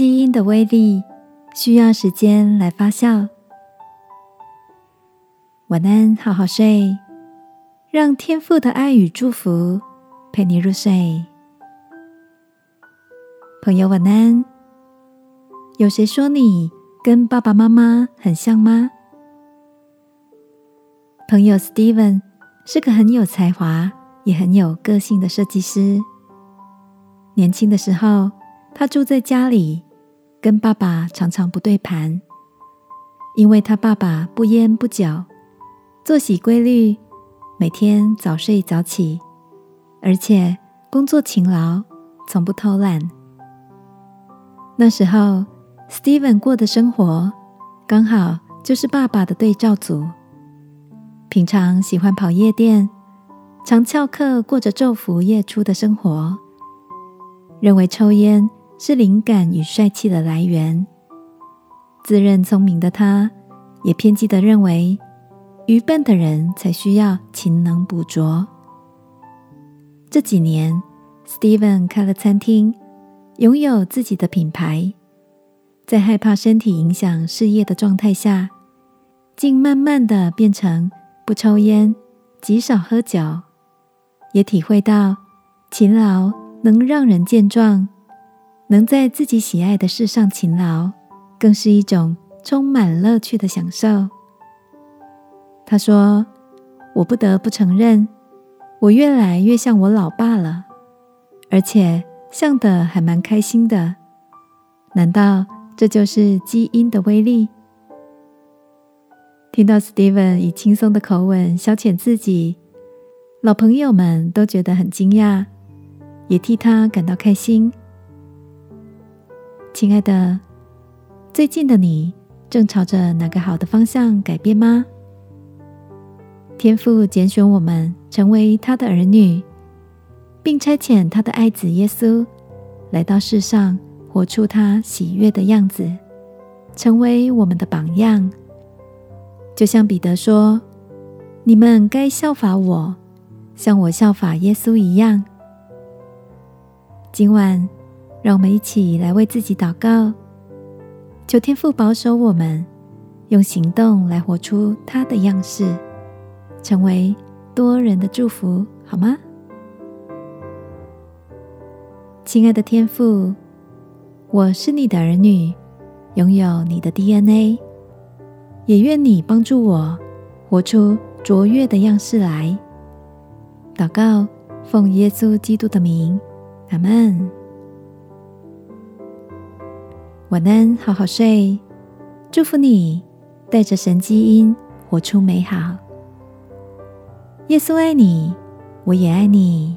[0.00, 1.04] 基因的威力
[1.54, 3.28] 需要时间来发酵。
[5.66, 6.96] 晚安，好好睡，
[7.90, 9.78] 让天父的爱与祝福
[10.32, 11.22] 陪你入睡。
[13.60, 14.42] 朋友，晚安。
[15.76, 16.70] 有谁说你
[17.04, 18.90] 跟爸爸妈妈很像吗？
[21.28, 22.22] 朋友 Steven
[22.64, 23.92] 是个很有才华
[24.24, 26.00] 也很有个性的设计师。
[27.34, 28.30] 年轻的时候，
[28.74, 29.84] 他住在家里，
[30.42, 32.18] 跟爸爸常常不对盘，
[33.36, 35.06] 因为他爸爸不烟不酒，
[36.02, 36.96] 作息规律，
[37.58, 39.20] 每天早睡早起，
[40.00, 40.56] 而且
[40.90, 41.82] 工作勤劳，
[42.26, 42.98] 从不偷懒。
[44.76, 45.44] 那时候
[45.90, 47.30] ，Steven 过的生活
[47.86, 50.06] 刚好就是爸爸的对照组。
[51.28, 52.88] 平常喜欢跑夜店，
[53.66, 56.38] 常翘课，过着昼伏夜出的生活。
[57.60, 58.48] 认为抽烟
[58.82, 60.86] 是灵感与帅气的来源。
[62.02, 63.30] 自认聪明的他，
[63.84, 64.98] 也偏激的认为，
[65.66, 68.48] 愚笨的人才需要勤能补拙。
[70.08, 70.82] 这几年
[71.26, 72.74] ，Steven 开了餐厅，
[73.36, 74.94] 拥有自己的品牌，
[75.86, 78.48] 在害怕身体影响事业的状态下，
[79.36, 80.90] 竟慢慢的变成。
[81.26, 81.94] 不抽烟，
[82.40, 83.20] 极少喝酒，
[84.32, 85.14] 也体会到
[85.70, 86.32] 勤劳
[86.64, 87.86] 能让人健壮，
[88.70, 90.92] 能在自己喜爱的事上勤劳，
[91.40, 94.08] 更是一种充满乐趣的享受。
[95.66, 96.24] 他说
[96.94, 98.06] ：“我不得不承认，
[98.80, 100.66] 我越来越像我老爸了，
[101.50, 103.96] 而且像的还蛮开心的。
[104.94, 105.44] 难道
[105.76, 107.48] 这就是基因的威力？”
[109.50, 112.56] 听到 Steven 以轻松的口吻消遣自己，
[113.42, 115.46] 老朋友们都觉得很惊讶，
[116.28, 117.72] 也替他感到开心。
[119.72, 120.38] 亲爱的，
[121.32, 122.12] 最近的你
[122.50, 124.84] 正朝着哪个好的方向改变吗？
[126.58, 129.42] 天父拣选我们成为他的儿女，
[130.42, 132.26] 并差遣他的爱子耶稣
[132.90, 133.78] 来到世上，
[134.12, 135.90] 活出他喜悦的样子，
[136.76, 138.30] 成为我们的榜样。
[139.56, 140.60] 就像彼得说
[141.44, 142.94] ：“你们该效法我，
[143.54, 145.24] 像我效法耶稣一样。”
[147.12, 147.66] 今晚，
[148.22, 150.12] 让我们一起来为自己祷告，
[151.26, 152.64] 求天父保守我们，
[153.28, 155.74] 用行动来活出他的样式，
[156.62, 157.14] 成为
[157.54, 159.16] 多人的祝福，好吗？
[162.24, 163.34] 亲爱的天父，
[164.30, 165.52] 我是你的儿女，
[166.14, 167.58] 拥有你的 DNA。
[168.66, 169.98] 也愿你帮助我
[170.48, 172.56] 活出卓越的样式来。
[173.74, 174.28] 祷告，
[174.62, 176.20] 奉耶稣基督的名，
[176.68, 177.39] 阿门。
[180.30, 181.58] 晚安，好好睡。
[182.30, 183.02] 祝福你，
[183.50, 184.54] 带着神基因
[184.88, 185.76] 活出美好。
[187.48, 188.32] 耶稣爱你，
[188.84, 189.76] 我也爱你。